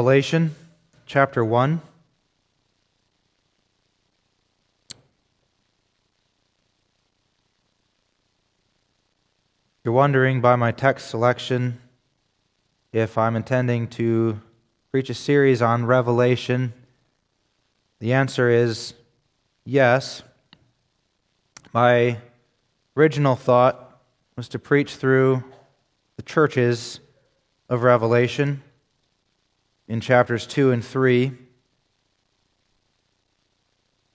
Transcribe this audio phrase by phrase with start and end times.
[0.00, 0.54] Revelation
[1.04, 1.82] chapter 1.
[9.84, 11.82] You're wondering by my text selection
[12.94, 14.40] if I'm intending to
[14.90, 16.72] preach a series on Revelation.
[17.98, 18.94] The answer is
[19.66, 20.22] yes.
[21.74, 22.16] My
[22.96, 24.00] original thought
[24.34, 25.44] was to preach through
[26.16, 27.00] the churches
[27.68, 28.62] of Revelation
[29.90, 31.32] in chapters 2 and 3.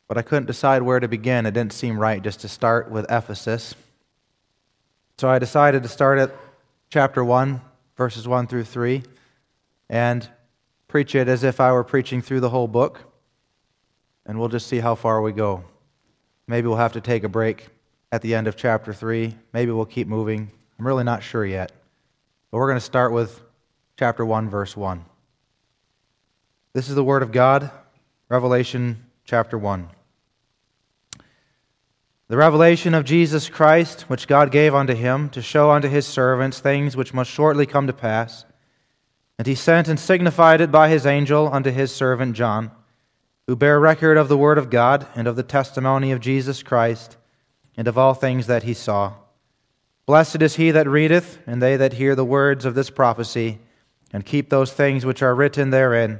[0.07, 1.45] But I couldn't decide where to begin.
[1.45, 3.75] It didn't seem right just to start with Ephesus.
[5.17, 6.33] So I decided to start at
[6.89, 7.59] chapter 1,
[7.97, 9.03] verses 1 through 3,
[9.89, 10.29] and
[10.87, 13.01] preach it as if I were preaching through the whole book.
[14.25, 15.65] And we'll just see how far we go.
[16.47, 17.67] Maybe we'll have to take a break
[18.13, 19.35] at the end of chapter 3.
[19.51, 20.49] Maybe we'll keep moving.
[20.79, 21.73] I'm really not sure yet.
[22.49, 23.41] But we're going to start with
[23.97, 25.03] chapter 1, verse 1.
[26.75, 27.71] This is the Word of God,
[28.27, 29.87] Revelation chapter 1.
[32.27, 36.59] The revelation of Jesus Christ, which God gave unto him to show unto his servants
[36.59, 38.43] things which must shortly come to pass.
[39.39, 42.71] And he sent and signified it by his angel unto his servant John,
[43.47, 47.15] who bare record of the Word of God and of the testimony of Jesus Christ,
[47.77, 49.13] and of all things that he saw.
[50.05, 53.59] Blessed is he that readeth, and they that hear the words of this prophecy,
[54.11, 56.19] and keep those things which are written therein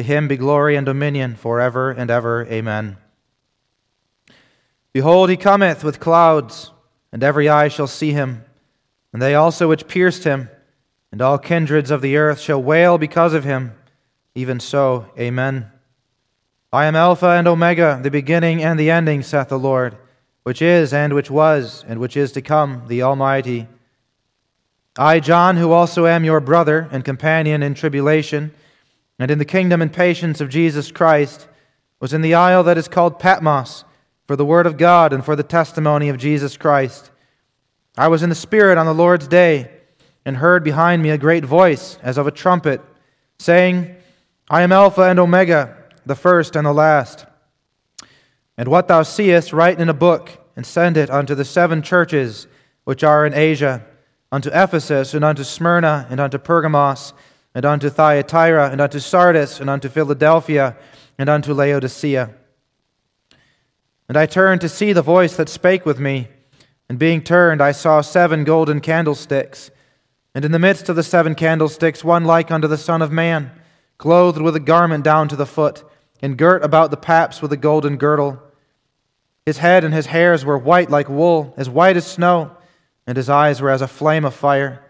[0.00, 2.46] To him be glory and dominion forever and ever.
[2.46, 2.96] Amen.
[4.94, 6.70] Behold, he cometh with clouds,
[7.12, 8.42] and every eye shall see him,
[9.12, 10.48] and they also which pierced him,
[11.12, 13.74] and all kindreds of the earth shall wail because of him.
[14.34, 15.70] Even so, Amen.
[16.72, 19.98] I am Alpha and Omega, the beginning and the ending, saith the Lord,
[20.44, 23.68] which is, and which was, and which is to come, the Almighty.
[24.96, 28.54] I, John, who also am your brother and companion in tribulation,
[29.20, 31.46] and in the kingdom and patience of Jesus Christ,
[32.00, 33.84] was in the isle that is called Patmos,
[34.26, 37.10] for the word of God and for the testimony of Jesus Christ.
[37.98, 39.70] I was in the Spirit on the Lord's day,
[40.24, 42.80] and heard behind me a great voice, as of a trumpet,
[43.38, 43.94] saying,
[44.48, 45.76] I am Alpha and Omega,
[46.06, 47.26] the first and the last.
[48.56, 52.46] And what thou seest, write in a book, and send it unto the seven churches
[52.84, 53.84] which are in Asia,
[54.32, 57.12] unto Ephesus, and unto Smyrna, and unto Pergamos,
[57.54, 60.76] and unto Thyatira, and unto Sardis, and unto Philadelphia,
[61.18, 62.30] and unto Laodicea.
[64.08, 66.28] And I turned to see the voice that spake with me.
[66.88, 69.70] And being turned, I saw seven golden candlesticks.
[70.34, 73.50] And in the midst of the seven candlesticks, one like unto the Son of Man,
[73.98, 75.84] clothed with a garment down to the foot,
[76.22, 78.40] and girt about the paps with a golden girdle.
[79.46, 82.56] His head and his hairs were white like wool, as white as snow,
[83.06, 84.89] and his eyes were as a flame of fire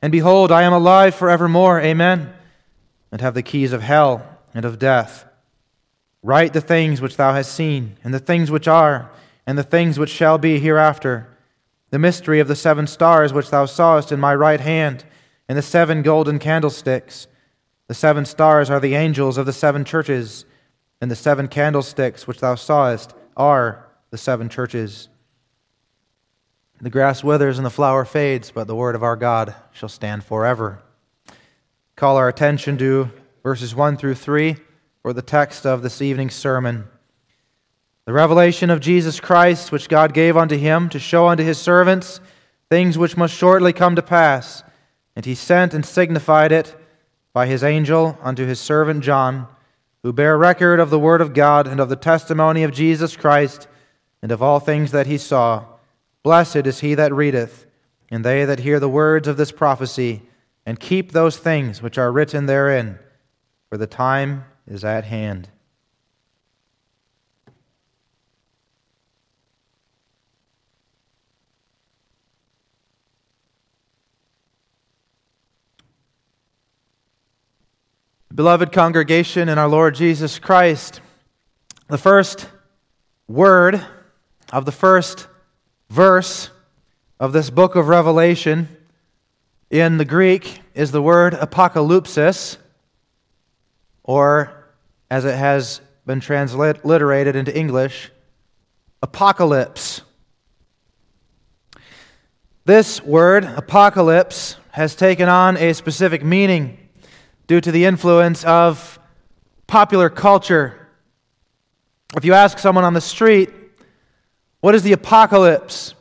[0.00, 1.80] And behold, I am alive forevermore.
[1.80, 2.32] Amen.
[3.10, 5.24] And have the keys of hell and of death.
[6.22, 9.10] Write the things which thou hast seen, and the things which are,
[9.46, 11.28] and the things which shall be hereafter.
[11.90, 15.04] The mystery of the seven stars which thou sawest in my right hand,
[15.48, 17.28] and the seven golden candlesticks.
[17.86, 20.44] The seven stars are the angels of the seven churches,
[21.00, 25.08] and the seven candlesticks which thou sawest are the seven churches.
[26.80, 30.22] The grass withers and the flower fades, but the word of our God shall stand
[30.22, 30.80] forever.
[31.96, 33.10] Call our attention to
[33.42, 34.56] verses 1 through 3
[35.02, 36.84] for the text of this evening's sermon.
[38.04, 42.20] The revelation of Jesus Christ, which God gave unto him to show unto his servants
[42.70, 44.62] things which must shortly come to pass.
[45.16, 46.76] And he sent and signified it
[47.32, 49.48] by his angel unto his servant John,
[50.04, 53.66] who bare record of the word of God and of the testimony of Jesus Christ
[54.22, 55.64] and of all things that he saw
[56.22, 57.66] Blessed is he that readeth,
[58.10, 60.22] and they that hear the words of this prophecy,
[60.66, 62.98] and keep those things which are written therein,
[63.70, 65.48] for the time is at hand.
[78.34, 81.00] Beloved congregation in our Lord Jesus Christ,
[81.88, 82.48] the first
[83.26, 83.84] word
[84.52, 85.26] of the first
[85.88, 86.50] verse
[87.18, 88.68] of this book of Revelation
[89.70, 92.58] in the Greek is the word apocalypsis,
[94.04, 94.70] or
[95.10, 98.10] as it has been transliterated into English,
[99.02, 100.02] apocalypse.
[102.64, 106.78] This word, apocalypse, has taken on a specific meaning
[107.46, 108.98] due to the influence of
[109.66, 110.88] popular culture.
[112.16, 113.50] If you ask someone on the street,
[114.60, 115.94] what is the apocalypse?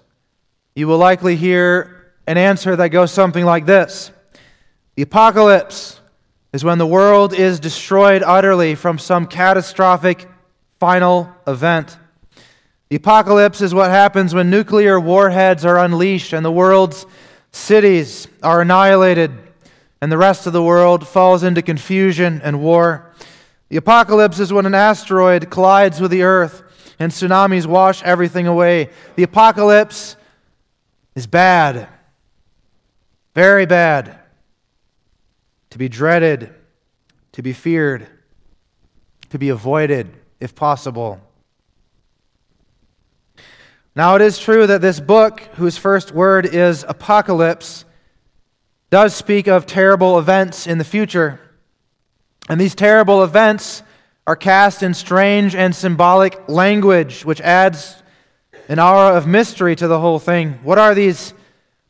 [0.75, 4.11] You will likely hear an answer that goes something like this
[4.95, 5.99] The apocalypse
[6.53, 10.27] is when the world is destroyed utterly from some catastrophic
[10.79, 11.97] final event.
[12.89, 17.05] The apocalypse is what happens when nuclear warheads are unleashed and the world's
[17.51, 19.31] cities are annihilated
[20.01, 23.11] and the rest of the world falls into confusion and war.
[23.69, 26.63] The apocalypse is when an asteroid collides with the earth
[26.99, 28.89] and tsunamis wash everything away.
[29.15, 30.15] The apocalypse
[31.15, 31.87] is bad,
[33.33, 34.19] very bad,
[35.69, 36.53] to be dreaded,
[37.33, 38.07] to be feared,
[39.29, 41.21] to be avoided if possible.
[43.95, 47.83] Now, it is true that this book, whose first word is apocalypse,
[48.89, 51.39] does speak of terrible events in the future.
[52.47, 53.81] And these terrible events
[54.27, 58.03] are cast in strange and symbolic language, which adds
[58.67, 60.59] an aura of mystery to the whole thing.
[60.63, 61.33] What are these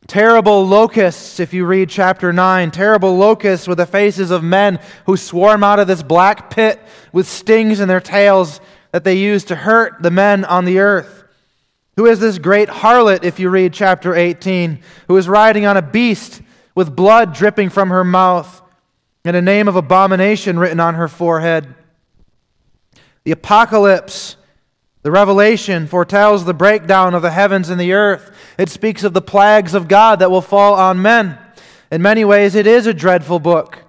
[0.06, 2.70] terrible locusts, if you read chapter 9?
[2.70, 6.80] Terrible locusts with the faces of men who swarm out of this black pit
[7.12, 8.62] with stings in their tails
[8.92, 11.24] that they use to hurt the men on the earth.
[11.96, 15.82] Who is this great harlot, if you read chapter 18, who is riding on a
[15.82, 16.44] beast
[16.76, 18.62] with blood dripping from her mouth
[19.26, 21.74] and a name of abomination written on her forehead.
[23.28, 24.38] The apocalypse,
[25.02, 28.34] the revelation, foretells the breakdown of the heavens and the earth.
[28.58, 31.38] It speaks of the plagues of God that will fall on men.
[31.92, 33.84] In many ways, it is a dreadful book.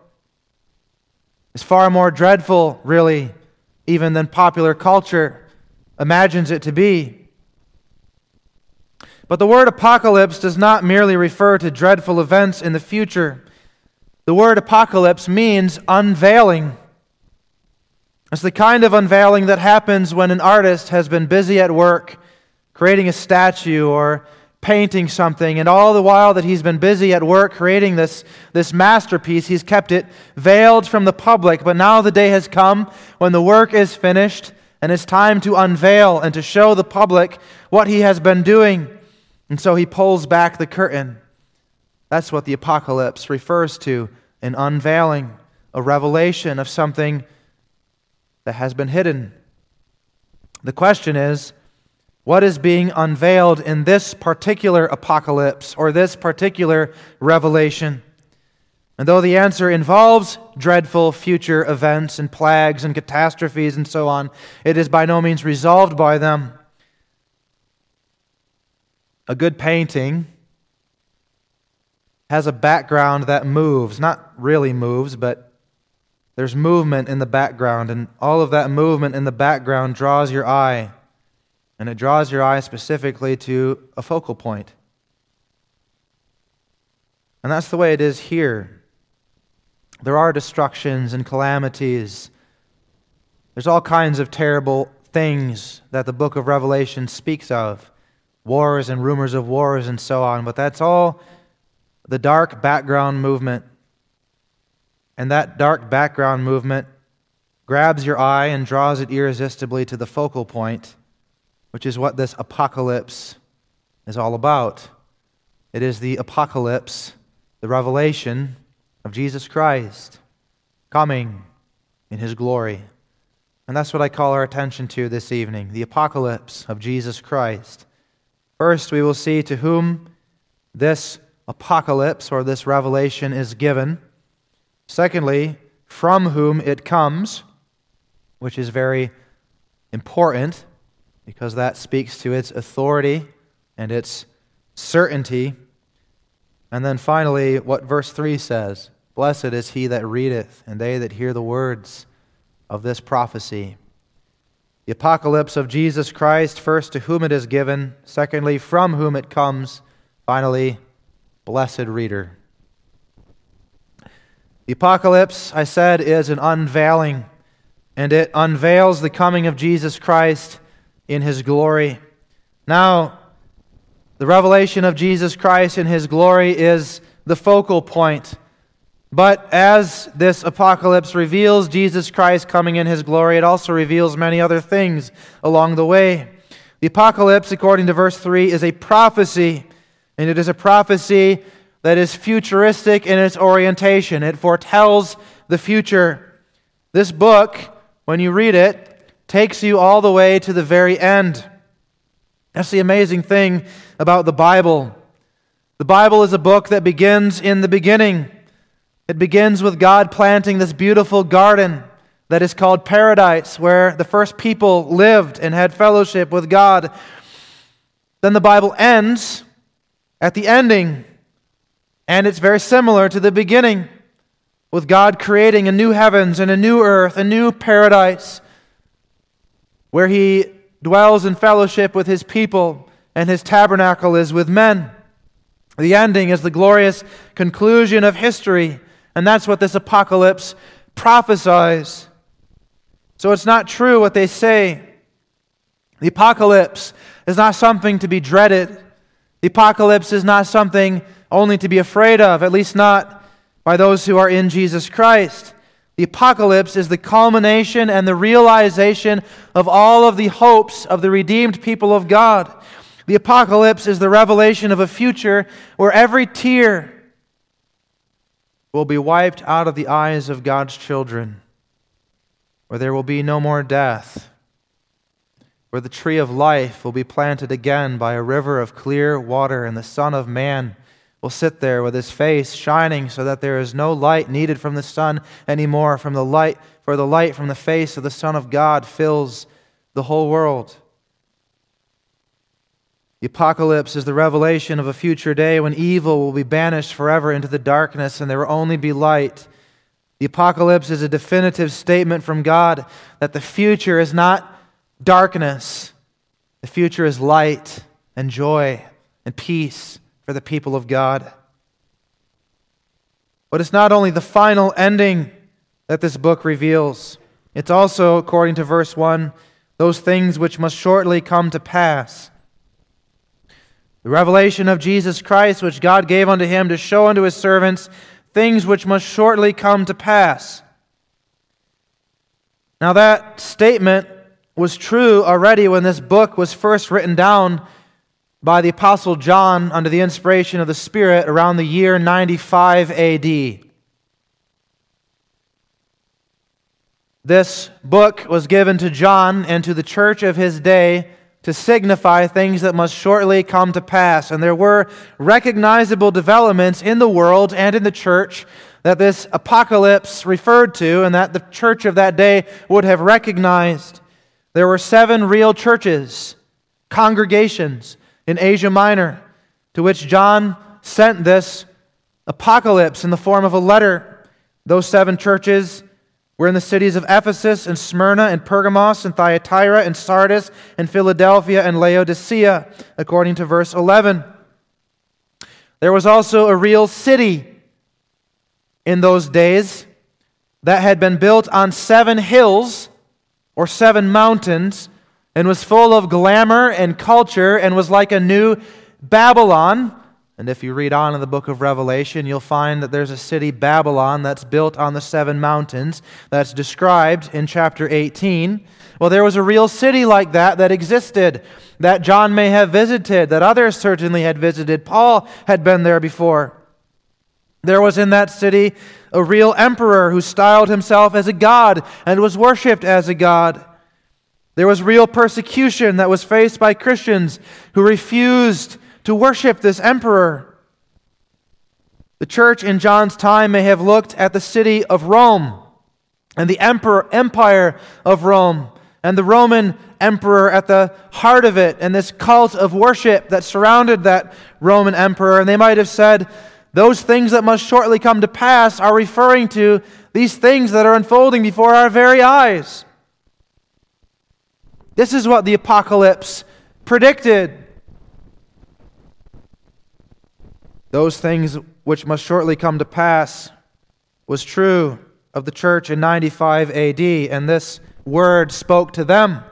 [1.55, 3.33] It's far more dreadful, really,
[3.87, 5.47] even than popular culture
[6.01, 7.29] imagines it to be.
[9.29, 13.45] But the word apocalypse does not merely refer to dreadful events in the future.
[14.25, 16.77] The word apocalypse means unveiling.
[18.31, 22.19] It's the kind of unveiling that happens when an artist has been busy at work
[22.79, 24.25] creating a statue or
[24.61, 28.23] painting something, and all the while that he's been busy at work creating this,
[28.53, 31.65] this masterpiece, he's kept it veiled from the public.
[31.65, 34.53] But now the day has come when the work is finished,
[34.83, 37.39] and it's time to unveil and to show the public
[37.71, 38.89] what he has been doing.
[39.49, 41.19] And so he pulls back the curtain.
[42.11, 44.09] That's what the apocalypse refers to
[44.43, 45.37] an unveiling,
[45.75, 47.25] a revelation of something
[48.49, 49.31] that has been hidden.
[50.65, 51.53] The question is
[52.25, 58.03] what is being unveiled in this particular apocalypse or this particular revelation?
[58.97, 64.31] And though the answer involves dreadful future events and plagues and catastrophes and so on,
[64.65, 66.59] it is by no means resolved by them
[69.27, 70.27] a good painting
[72.31, 75.48] has a background that moves, not really moves, but
[76.39, 80.47] there's movement in the background, and all of that movement in the background draws your
[80.47, 80.93] eye.
[81.81, 84.73] And it draws your eye specifically to a focal point.
[87.43, 88.85] And that's the way it is here.
[90.01, 92.31] There are destructions and calamities.
[93.57, 97.91] There's all kinds of terrible things that the book of Revelation speaks of
[98.45, 101.21] wars and rumors of wars and so on, but that's all
[102.07, 103.65] the dark background movement.
[105.19, 106.87] And that dark background movement
[107.67, 110.97] grabs your eye and draws it irresistibly to the focal point,
[111.73, 113.35] which is what this apocalypse
[114.07, 114.89] is all about.
[115.73, 117.13] It is the apocalypse,
[117.61, 118.57] the revelation
[119.05, 120.21] of Jesus Christ
[120.89, 121.43] coming
[122.11, 122.83] in his glory.
[123.67, 127.87] And that's what I call our attention to this evening the apocalypse of Jesus Christ.
[128.57, 130.09] First, we will see to whom
[130.75, 133.99] this apocalypse or this revelation is given.
[134.89, 137.45] Secondly, from whom it comes,
[138.39, 139.11] which is very
[139.93, 140.65] important
[141.25, 143.27] because that speaks to its authority
[143.77, 144.25] and its
[144.75, 145.55] certainty.
[146.73, 151.13] And then finally, what verse 3 says Blessed is he that readeth, and they that
[151.13, 152.07] hear the words
[152.71, 153.77] of this prophecy.
[154.87, 159.29] The apocalypse of Jesus Christ, first to whom it is given, secondly, from whom it
[159.29, 159.83] comes,
[160.25, 160.79] finally,
[161.45, 162.38] blessed reader.
[164.69, 167.25] The apocalypse, I said, is an unveiling,
[167.97, 170.61] and it unveils the coming of Jesus Christ
[171.09, 171.99] in his glory.
[172.67, 173.19] Now,
[174.19, 178.35] the revelation of Jesus Christ in his glory is the focal point
[179.11, 184.39] but as this apocalypse reveals Jesus Christ coming in his glory, it also reveals many
[184.39, 185.11] other things
[185.43, 186.29] along the way.
[186.81, 189.65] The apocalypse, according to verse 3, is a prophecy,
[190.19, 191.43] and it is a prophecy
[191.83, 194.23] that is futuristic in its orientation.
[194.23, 195.17] It foretells
[195.49, 196.41] the future.
[196.93, 197.59] This book,
[198.05, 201.45] when you read it, takes you all the way to the very end.
[202.53, 203.65] That's the amazing thing
[203.99, 204.95] about the Bible.
[205.79, 208.31] The Bible is a book that begins in the beginning.
[209.07, 211.85] It begins with God planting this beautiful garden
[212.29, 216.91] that is called paradise, where the first people lived and had fellowship with God.
[218.21, 219.45] Then the Bible ends
[220.21, 221.05] at the ending,
[222.09, 223.89] and it's very similar to the beginning,
[224.73, 228.41] with God creating a new heavens and a new earth, a new paradise,
[229.91, 230.47] where He
[230.83, 234.91] dwells in fellowship with His people, and His tabernacle is with men.
[235.79, 237.05] The ending is the glorious
[237.37, 238.81] conclusion of history
[239.19, 240.55] and that's what this apocalypse
[240.95, 242.07] prophesies.
[243.17, 244.81] So it's not true what they say.
[245.99, 246.93] The apocalypse
[247.27, 248.81] is not something to be dreaded.
[249.41, 253.25] The apocalypse is not something only to be afraid of, at least not
[253.65, 255.55] by those who are in Jesus Christ.
[255.97, 259.23] The apocalypse is the culmination and the realization
[259.55, 262.53] of all of the hopes of the redeemed people of God.
[263.07, 266.99] The apocalypse is the revelation of a future where every tear,
[268.73, 271.41] will be wiped out of the eyes of God's children,
[272.69, 274.29] where there will be no more death,
[275.71, 279.65] where the tree of life will be planted again by a river of clear water,
[279.65, 280.77] and the Son of Man
[281.21, 284.75] will sit there with his face shining so that there is no light needed from
[284.75, 288.37] the sun anymore from the light for the light from the face of the son
[288.37, 289.47] of god fills
[289.95, 290.77] the whole world.
[293.21, 297.33] The apocalypse is the revelation of a future day when evil will be banished forever
[297.33, 299.49] into the darkness and there will only be light.
[300.21, 302.87] The apocalypse is a definitive statement from God
[303.19, 304.57] that the future is not
[305.03, 305.93] darkness,
[306.61, 307.81] the future is light
[308.15, 308.85] and joy
[309.25, 309.99] and peace
[310.29, 311.33] for the people of God.
[313.49, 315.31] But it's not only the final ending
[315.87, 317.17] that this book reveals,
[317.55, 319.33] it's also, according to verse 1,
[319.79, 322.31] those things which must shortly come to pass.
[324.03, 327.89] The revelation of Jesus Christ, which God gave unto him to show unto his servants
[328.35, 330.63] things which must shortly come to pass.
[332.83, 334.07] Now, that statement
[334.55, 337.67] was true already when this book was first written down
[338.43, 343.61] by the Apostle John under the inspiration of the Spirit around the year 95 AD.
[347.25, 351.11] This book was given to John and to the church of his day
[351.43, 354.31] to signify things that must shortly come to pass.
[354.31, 358.47] And there were recognizable developments in the world and in the church
[358.83, 364.01] that this apocalypse referred to and that the church of that day would have recognized.
[364.53, 366.37] There were seven real churches,
[366.89, 367.97] congregations
[368.29, 369.21] in Asia Minor,
[369.75, 371.65] to which John sent this
[372.29, 374.25] apocalypse in the form of a letter.
[374.65, 375.83] Those seven churches
[376.39, 380.89] we're in the cities of Ephesus and Smyrna and Pergamos and Thyatira and Sardis and
[380.89, 384.23] Philadelphia and Laodicea, according to verse 11.
[385.81, 387.45] There was also a real city
[388.87, 389.85] in those days
[390.63, 392.89] that had been built on seven hills
[393.57, 394.89] or seven mountains
[395.39, 398.57] and was full of glamour and culture and was like a new
[399.01, 399.95] Babylon
[400.39, 403.17] and if you read on in the book of Revelation, you'll find that there's a
[403.17, 408.65] city, Babylon, that's built on the seven mountains, that's described in chapter 18.
[409.01, 411.43] Well, there was a real city like that that existed,
[411.81, 414.85] that John may have visited, that others certainly had visited.
[414.85, 416.57] Paul had been there before.
[417.65, 418.75] There was in that city
[419.13, 423.65] a real emperor who styled himself as a god and was worshiped as a god.
[424.59, 427.39] There was real persecution that was faced by Christians
[427.75, 430.59] who refused to worship this emperor.
[432.19, 435.63] The church in John's time may have looked at the city of Rome
[436.37, 438.73] and the emperor, empire of Rome
[439.05, 443.45] and the Roman emperor at the heart of it and this cult of worship that
[443.45, 445.39] surrounded that Roman emperor.
[445.39, 446.27] And they might have said,
[446.73, 450.95] those things that must shortly come to pass are referring to these things that are
[450.95, 452.85] unfolding before our very eyes.
[454.99, 456.43] This is what the apocalypse
[456.85, 457.57] predicted.
[460.91, 463.49] Those things which must shortly come to pass
[464.27, 464.99] was true
[465.33, 469.45] of the church in 95 AD, and this word spoke to them.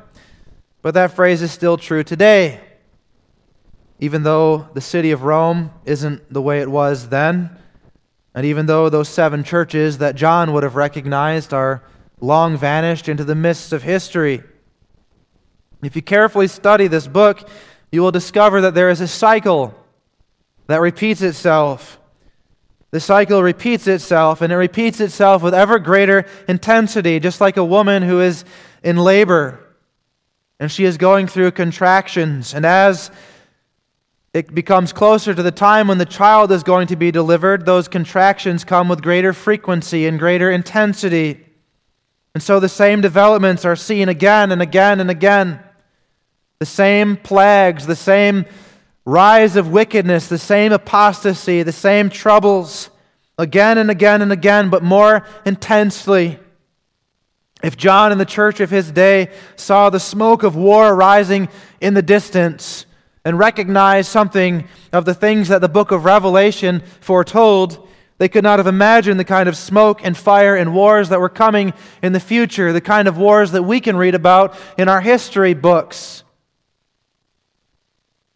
[0.82, 2.60] But that phrase is still true today.
[4.00, 7.56] Even though the city of Rome isn't the way it was then,
[8.34, 11.84] and even though those seven churches that John would have recognized are
[12.20, 14.42] long vanished into the mists of history,
[15.82, 17.48] if you carefully study this book,
[17.92, 19.74] you will discover that there is a cycle
[20.66, 21.98] that repeats itself.
[22.90, 27.64] The cycle repeats itself, and it repeats itself with ever greater intensity, just like a
[27.64, 28.44] woman who is
[28.82, 29.66] in labor
[30.58, 32.54] and she is going through contractions.
[32.54, 33.10] And as
[34.32, 37.88] it becomes closer to the time when the child is going to be delivered, those
[37.88, 41.44] contractions come with greater frequency and greater intensity.
[42.34, 45.60] And so the same developments are seen again and again and again.
[46.58, 48.46] The same plagues, the same
[49.04, 52.90] rise of wickedness, the same apostasy, the same troubles,
[53.38, 56.38] again and again and again, but more intensely.
[57.62, 61.48] If John in the church of his day saw the smoke of war rising
[61.80, 62.86] in the distance,
[63.26, 68.60] and recognized something of the things that the book of Revelation foretold, they could not
[68.60, 72.20] have imagined the kind of smoke and fire and wars that were coming in the
[72.20, 76.22] future, the kind of wars that we can read about in our history books.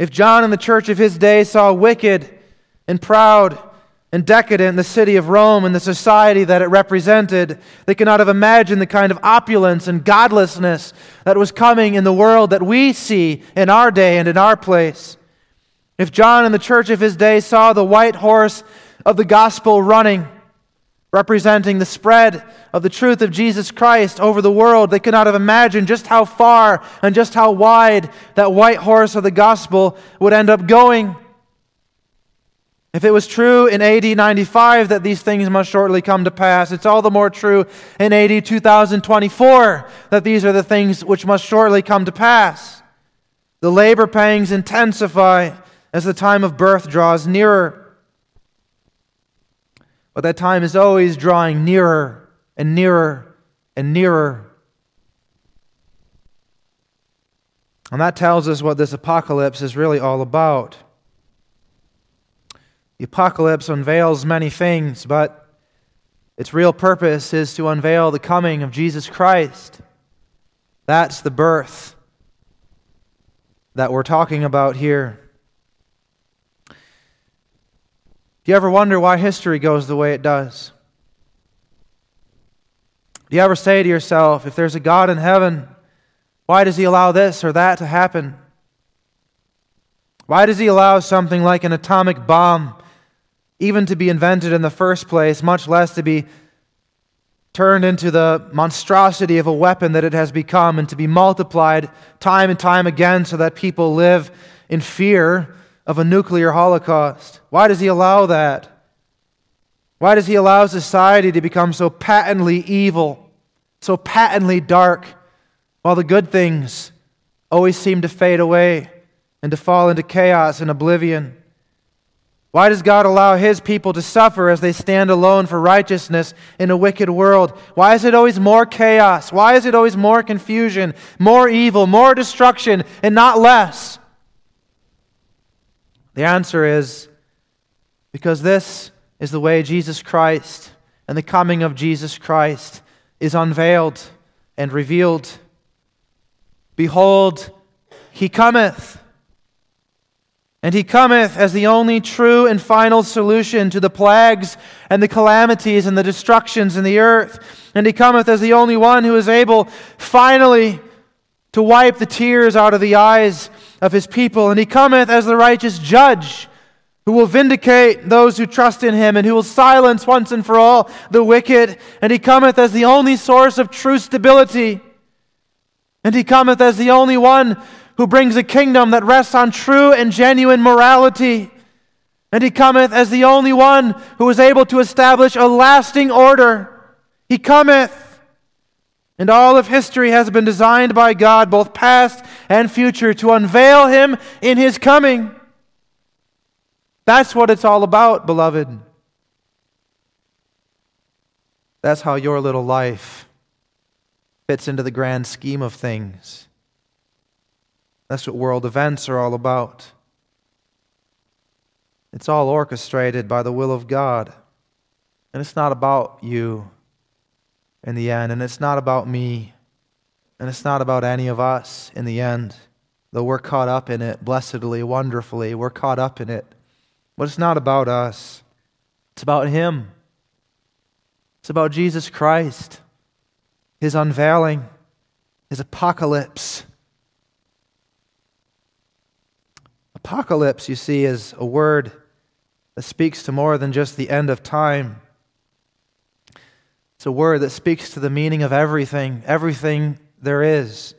[0.00, 2.26] If John in the church of his day saw wicked
[2.88, 3.58] and proud
[4.12, 7.58] and decadent the city of Rome and the society that it represented.
[7.84, 12.04] They could not have imagined the kind of opulence and godlessness that was coming in
[12.04, 15.18] the world that we see in our day and in our place.
[15.98, 18.64] If John in the church of his day saw the white horse
[19.04, 20.26] of the gospel running,
[21.12, 25.26] representing the spread of the truth of Jesus Christ over the world, they could not
[25.26, 29.96] have imagined just how far and just how wide that white horse of the gospel
[30.20, 31.16] would end up going.
[32.92, 36.72] If it was true in AD 95 that these things must shortly come to pass,
[36.72, 37.66] it's all the more true
[38.00, 42.82] in AD 2024 that these are the things which must shortly come to pass.
[43.60, 45.54] The labor pangs intensify
[45.92, 47.79] as the time of birth draws nearer.
[50.14, 53.36] But that time is always drawing nearer and nearer
[53.76, 54.50] and nearer.
[57.92, 60.76] And that tells us what this apocalypse is really all about.
[62.98, 65.48] The apocalypse unveils many things, but
[66.36, 69.80] its real purpose is to unveil the coming of Jesus Christ.
[70.86, 71.94] That's the birth
[73.74, 75.18] that we're talking about here.
[76.68, 76.74] Do
[78.50, 80.72] you ever wonder why history goes the way it does?
[83.28, 85.68] Do you ever say to yourself, if there's a God in heaven,
[86.46, 88.36] why does he allow this or that to happen?
[90.26, 92.74] Why does he allow something like an atomic bomb
[93.60, 96.24] even to be invented in the first place, much less to be
[97.52, 101.88] turned into the monstrosity of a weapon that it has become and to be multiplied
[102.18, 104.28] time and time again so that people live
[104.68, 105.54] in fear
[105.90, 107.40] of a nuclear holocaust.
[107.50, 108.68] Why does he allow that?
[109.98, 113.28] Why does he allow society to become so patently evil,
[113.80, 115.04] so patently dark,
[115.82, 116.92] while the good things
[117.50, 118.88] always seem to fade away
[119.42, 121.36] and to fall into chaos and oblivion?
[122.52, 126.70] Why does God allow his people to suffer as they stand alone for righteousness in
[126.70, 127.50] a wicked world?
[127.74, 129.32] Why is it always more chaos?
[129.32, 133.99] Why is it always more confusion, more evil, more destruction, and not less?
[136.20, 137.08] The answer is
[138.12, 140.70] because this is the way Jesus Christ
[141.08, 142.82] and the coming of Jesus Christ
[143.20, 143.98] is unveiled
[144.58, 145.38] and revealed.
[146.76, 147.50] Behold,
[148.12, 149.02] he cometh.
[150.62, 154.58] And he cometh as the only true and final solution to the plagues
[154.90, 157.70] and the calamities and the destructions in the earth.
[157.74, 159.64] And he cometh as the only one who is able
[159.96, 160.80] finally
[161.52, 163.48] to wipe the tears out of the eyes
[163.80, 164.50] of his people.
[164.50, 166.48] And he cometh as the righteous judge
[167.06, 170.58] who will vindicate those who trust in him and who will silence once and for
[170.58, 171.78] all the wicked.
[172.02, 174.80] And he cometh as the only source of true stability.
[176.04, 177.60] And he cometh as the only one
[177.96, 181.50] who brings a kingdom that rests on true and genuine morality.
[182.32, 186.96] And he cometh as the only one who is able to establish a lasting order.
[187.28, 188.09] He cometh.
[189.20, 193.86] And all of history has been designed by God, both past and future, to unveil
[193.86, 195.38] him in his coming.
[197.04, 198.80] That's what it's all about, beloved.
[201.82, 203.26] That's how your little life
[204.46, 206.48] fits into the grand scheme of things.
[208.08, 209.92] That's what world events are all about.
[212.14, 214.32] It's all orchestrated by the will of God.
[215.34, 216.70] And it's not about you
[217.84, 219.54] in the end, and it's not about me,
[220.38, 222.56] and it's not about any of us in the end,
[223.12, 225.54] though we're caught up in it blessedly, wonderfully.
[225.54, 226.46] We're caught up in it.
[227.16, 228.42] But it's not about us,
[229.12, 229.92] it's about Him.
[231.40, 232.80] It's about Jesus Christ,
[233.80, 234.66] His unveiling,
[235.48, 236.64] His apocalypse.
[239.94, 241.92] Apocalypse, you see, is a word
[242.74, 245.00] that speaks to more than just the end of time.
[247.00, 250.94] It's a word that speaks to the meaning of everything, everything there is.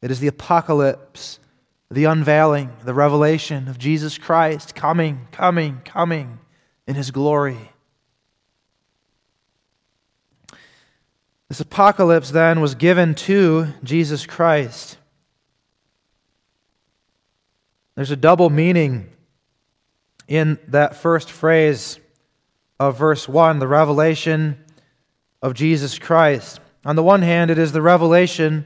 [0.00, 1.40] It is the apocalypse,
[1.90, 6.38] the unveiling, the revelation of Jesus Christ coming, coming, coming
[6.86, 7.58] in his glory.
[11.48, 14.96] This apocalypse then was given to Jesus Christ.
[17.96, 19.10] There's a double meaning
[20.28, 21.98] in that first phrase
[22.78, 24.56] of verse 1, the revelation
[25.42, 26.60] of Jesus Christ.
[26.84, 28.64] On the one hand, it is the revelation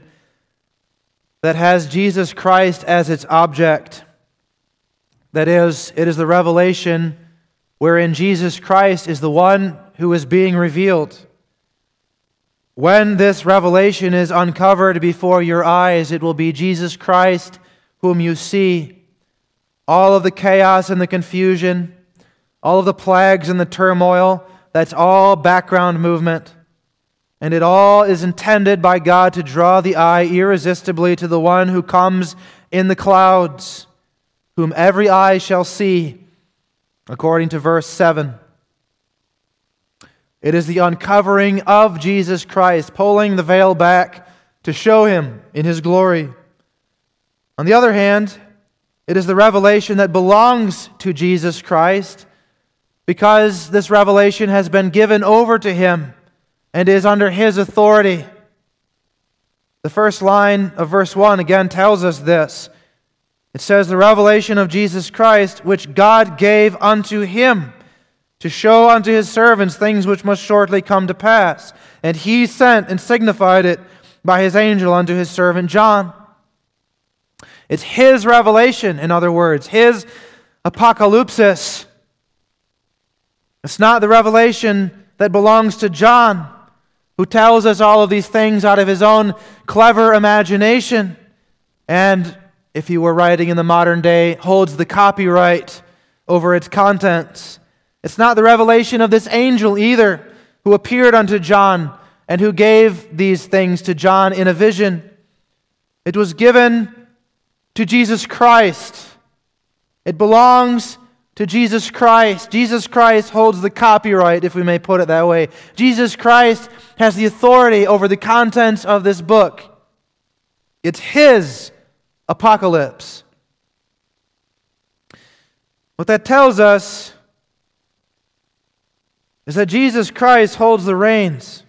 [1.41, 4.03] that has Jesus Christ as its object.
[5.33, 7.17] That is, it is the revelation
[7.77, 11.27] wherein Jesus Christ is the one who is being revealed.
[12.73, 17.59] When this revelation is uncovered before your eyes, it will be Jesus Christ
[17.99, 19.03] whom you see
[19.87, 21.95] all of the chaos and the confusion,
[22.63, 26.53] all of the plagues and the turmoil, that's all background movement.
[27.41, 31.67] And it all is intended by God to draw the eye irresistibly to the one
[31.67, 32.35] who comes
[32.71, 33.87] in the clouds,
[34.55, 36.19] whom every eye shall see,
[37.07, 38.33] according to verse 7.
[40.41, 44.27] It is the uncovering of Jesus Christ, pulling the veil back
[44.63, 46.29] to show him in his glory.
[47.57, 48.37] On the other hand,
[49.07, 52.25] it is the revelation that belongs to Jesus Christ
[53.05, 56.13] because this revelation has been given over to him
[56.75, 58.25] and is under his authority.
[59.81, 62.69] The first line of verse 1 again tells us this.
[63.53, 67.71] It says, The revelation of Jesus Christ, which God gave unto him
[68.39, 71.71] to show unto his servants things which must shortly come to pass.
[72.03, 73.79] And he sent and signified it
[74.25, 76.11] by his angel unto his servant John.
[77.69, 80.05] It's his revelation, in other words, his
[80.65, 81.85] apocalypsis.
[83.63, 86.51] It's not the revelation that belongs to John,
[87.17, 89.33] who tells us all of these things out of his own
[89.65, 91.15] clever imagination.
[91.87, 92.37] And
[92.73, 95.81] if he were writing in the modern day, holds the copyright
[96.27, 97.59] over its contents.
[98.03, 100.31] It's not the revelation of this angel either,
[100.63, 101.97] who appeared unto John
[102.27, 105.09] and who gave these things to John in a vision.
[106.05, 107.07] It was given
[107.75, 109.07] to Jesus Christ.
[110.05, 110.97] It belongs
[111.35, 112.49] to Jesus Christ.
[112.49, 115.49] Jesus Christ holds the copyright, if we may put it that way.
[115.75, 119.61] Jesus Christ has the authority over the contents of this book.
[120.81, 121.71] It's His
[122.27, 123.23] apocalypse.
[125.97, 127.13] What that tells us
[129.45, 131.63] is that Jesus Christ holds the reins.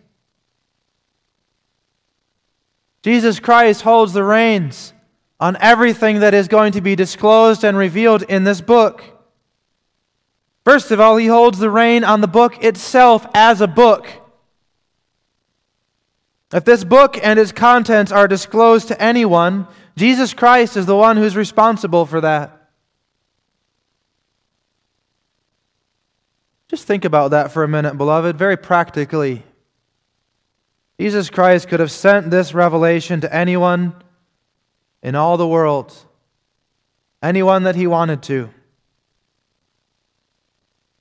[3.03, 4.93] Jesus Christ holds the reins
[5.39, 9.16] on everything that is going to be disclosed and revealed in this book.
[10.67, 14.09] First of all, he holds the rein on the book itself as a book.
[16.53, 21.19] If this book and its contents are disclosed to anyone, Jesus Christ is the one
[21.19, 22.69] who's responsible for that.
[26.67, 29.45] Just think about that for a minute, beloved, very practically.
[30.99, 33.95] Jesus Christ could have sent this revelation to anyone
[35.01, 35.95] in all the world,
[37.23, 38.51] anyone that he wanted to.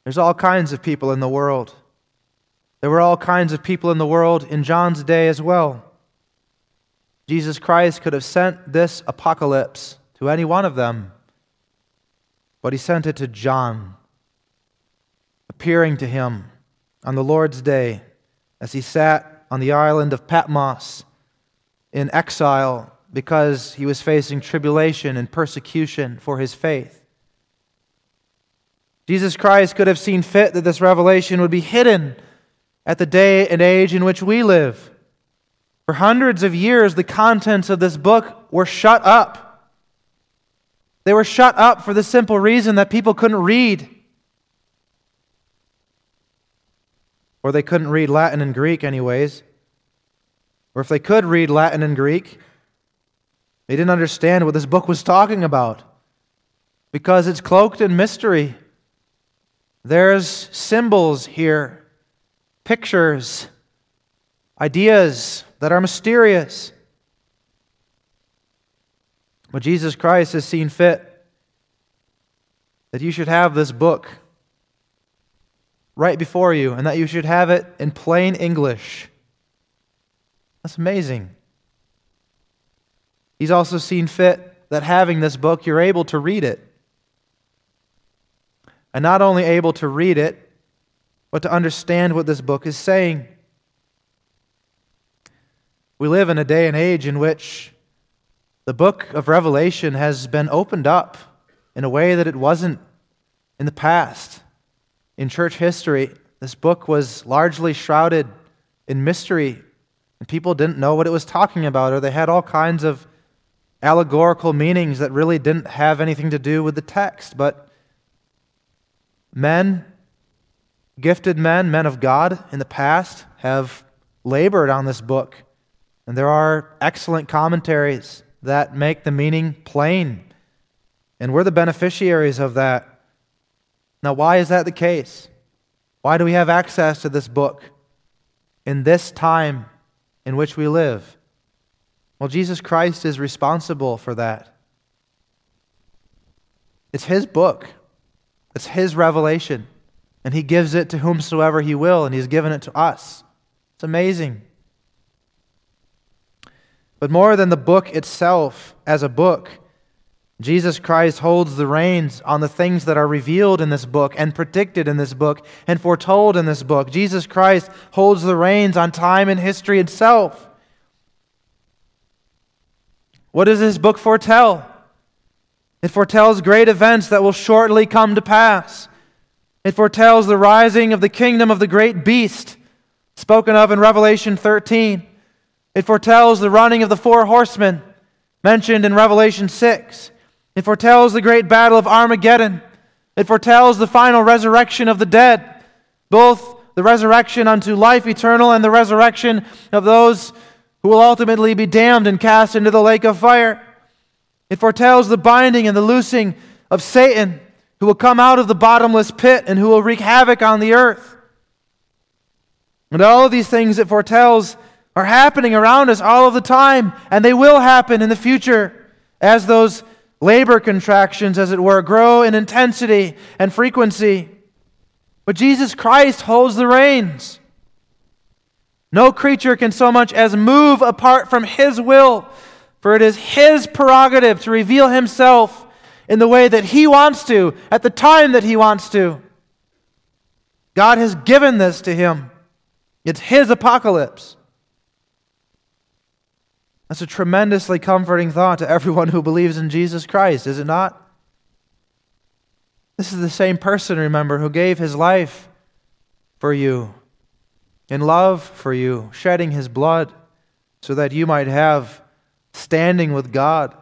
[0.05, 1.75] There's all kinds of people in the world.
[2.79, 5.83] There were all kinds of people in the world in John's day as well.
[7.27, 11.11] Jesus Christ could have sent this apocalypse to any one of them,
[12.61, 13.95] but he sent it to John,
[15.49, 16.51] appearing to him
[17.03, 18.01] on the Lord's day
[18.61, 21.03] as he sat on the island of Patmos
[21.91, 27.04] in exile because he was facing tribulation and persecution for his faith.
[29.07, 32.15] Jesus Christ could have seen fit that this revelation would be hidden
[32.85, 34.91] at the day and age in which we live.
[35.85, 39.71] For hundreds of years, the contents of this book were shut up.
[41.03, 43.87] They were shut up for the simple reason that people couldn't read.
[47.43, 49.43] Or they couldn't read Latin and Greek, anyways.
[50.73, 52.39] Or if they could read Latin and Greek,
[53.67, 55.83] they didn't understand what this book was talking about
[56.91, 58.55] because it's cloaked in mystery.
[59.85, 61.85] There's symbols here,
[62.63, 63.47] pictures,
[64.59, 66.71] ideas that are mysterious.
[69.51, 71.23] But Jesus Christ has seen fit
[72.89, 74.09] that you should have this book
[75.95, 79.07] right before you and that you should have it in plain English.
[80.63, 81.29] That's amazing.
[83.37, 86.74] He's also seen fit that having this book, you're able to read it.
[88.95, 90.49] And not only able to read it,
[91.29, 93.27] but to understand what this book is saying.
[95.99, 97.73] We live in a day and age in which
[98.63, 101.17] the book of Revelation has been opened up
[101.75, 102.79] in a way that it wasn't
[103.59, 104.41] in the past.
[105.17, 108.29] In church history, this book was largely shrouded
[108.87, 109.61] in mystery,
[110.19, 113.05] and people didn't know what it was talking about, or they had all kinds of
[113.83, 117.35] allegorical meanings that really didn't have anything to do with the text.
[117.35, 117.64] But
[119.35, 119.85] men,
[120.99, 123.83] gifted men, men of God in the past, have
[124.23, 125.43] labored on this book.
[126.07, 130.33] And there are excellent commentaries that make the meaning plain.
[131.19, 133.01] And we're the beneficiaries of that.
[134.01, 135.27] Now, why is that the case?
[136.01, 137.63] Why do we have access to this book
[138.65, 139.65] in this time
[140.25, 141.17] in which we live?
[142.19, 144.55] Well, Jesus Christ is responsible for that.
[146.93, 147.67] It's His book,
[148.55, 149.67] it's His revelation,
[150.23, 153.23] and He gives it to whomsoever He will, and He's given it to us.
[153.75, 154.41] It's amazing.
[156.99, 159.51] But more than the book itself as a book,
[160.41, 164.35] Jesus Christ holds the reins on the things that are revealed in this book and
[164.35, 166.89] predicted in this book and foretold in this book.
[166.91, 170.49] Jesus Christ holds the reins on time and history itself.
[173.31, 174.69] What does this book foretell?
[175.85, 178.89] It foretells great events that will shortly come to pass.
[179.63, 182.57] It foretells the rising of the kingdom of the great beast
[183.15, 185.05] spoken of in Revelation 13.
[185.75, 187.83] It foretells the running of the four horsemen
[188.43, 190.09] mentioned in Revelation 6.
[190.55, 192.63] It foretells the great battle of Armageddon.
[193.15, 195.63] It foretells the final resurrection of the dead,
[196.09, 200.33] both the resurrection unto life eternal and the resurrection of those
[200.81, 203.61] who will ultimately be damned and cast into the lake of fire.
[204.49, 206.35] It foretells the binding and the loosing
[206.69, 207.39] of Satan,
[207.79, 210.73] who will come out of the bottomless pit and who will wreak havoc on the
[210.73, 211.15] earth.
[212.91, 214.55] And all of these things it foretells
[214.95, 218.85] are happening around us all of the time, and they will happen in the future
[219.19, 219.83] as those
[220.21, 224.29] labor contractions, as it were, grow in intensity and frequency.
[225.25, 227.39] But Jesus Christ holds the reins.
[228.91, 232.27] No creature can so much as move apart from His will,
[232.85, 235.65] for it is His prerogative to reveal Himself
[236.07, 239.23] in the way that He wants to, at the time that He wants to.
[240.75, 242.29] God has given this to Him,
[243.03, 244.37] it's His apocalypse.
[246.87, 251.09] That's a tremendously comforting thought to everyone who believes in Jesus Christ, is it not?
[252.97, 255.49] This is the same person, remember, who gave his life
[256.37, 256.93] for you,
[257.89, 260.13] in love for you, shedding his blood
[260.83, 262.04] so that you might have
[262.55, 263.75] standing with God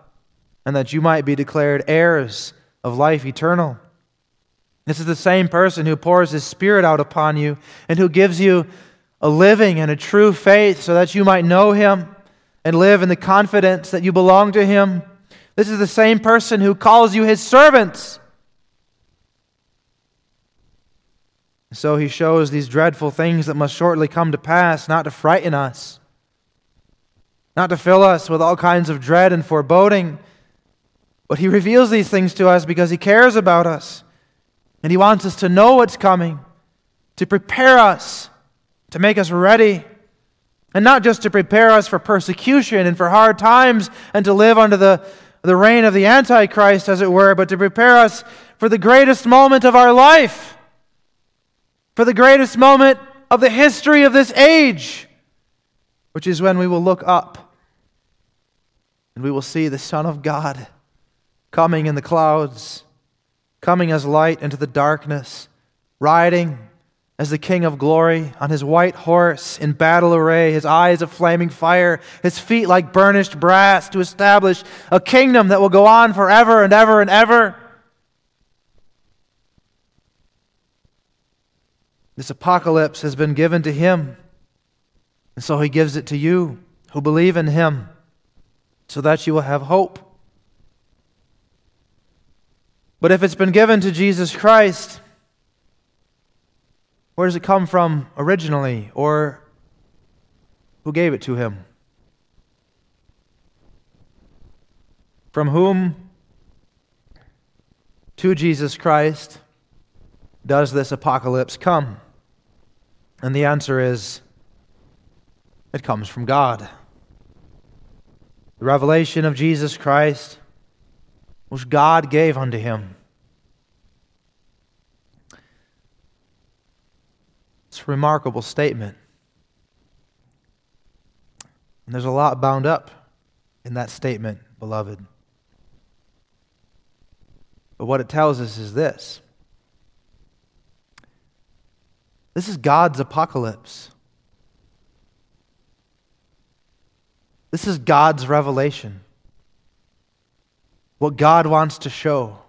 [0.65, 3.77] and that you might be declared heirs of life eternal.
[4.85, 7.57] This is the same person who pours his Spirit out upon you
[7.87, 8.65] and who gives you
[9.21, 12.13] a living and a true faith so that you might know him
[12.65, 15.03] and live in the confidence that you belong to Him.
[15.55, 18.19] This is the same person who calls you His servants.
[21.73, 25.53] So He shows these dreadful things that must shortly come to pass, not to frighten
[25.53, 25.99] us,
[27.55, 30.19] not to fill us with all kinds of dread and foreboding.
[31.27, 34.03] But He reveals these things to us because He cares about us.
[34.81, 36.39] And He wants us to know what's coming,
[37.15, 38.29] to prepare us,
[38.91, 39.83] to make us ready
[40.73, 44.57] and not just to prepare us for persecution and for hard times and to live
[44.57, 45.05] under the,
[45.43, 48.23] the reign of the Antichrist, as it were, but to prepare us
[48.57, 50.57] for the greatest moment of our life,
[51.95, 52.97] for the greatest moment
[53.29, 55.07] of the history of this age,
[56.13, 57.53] which is when we will look up
[59.15, 60.67] and we will see the Son of God
[61.51, 62.83] coming in the clouds,
[63.61, 65.47] coming as light into the darkness,
[65.99, 66.57] riding
[67.19, 71.11] as the King of glory on his white horse in battle array, his eyes of
[71.11, 76.13] flaming fire, his feet like burnished brass, to establish a kingdom that will go on
[76.13, 77.55] forever and ever and ever.
[82.15, 84.17] This apocalypse has been given to him,
[85.35, 86.59] and so he gives it to you
[86.91, 87.89] who believe in him,
[88.87, 89.99] so that you will have hope.
[92.99, 95.01] But if it's been given to Jesus Christ,
[97.15, 98.91] where does it come from originally?
[98.93, 99.41] Or
[100.83, 101.65] who gave it to him?
[105.31, 105.95] From whom
[108.17, 109.39] to Jesus Christ
[110.45, 111.97] does this apocalypse come?
[113.21, 114.21] And the answer is
[115.73, 116.67] it comes from God.
[118.59, 120.37] The revelation of Jesus Christ,
[121.49, 122.95] which God gave unto him.
[127.67, 128.95] It's a remarkable statement.
[131.85, 132.91] And there's a lot bound up
[133.65, 135.03] in that statement, beloved.
[137.77, 139.21] But what it tells us is this
[142.33, 143.89] this is God's apocalypse.
[147.53, 149.01] This is God's revelation.
[150.97, 152.39] What God wants to show.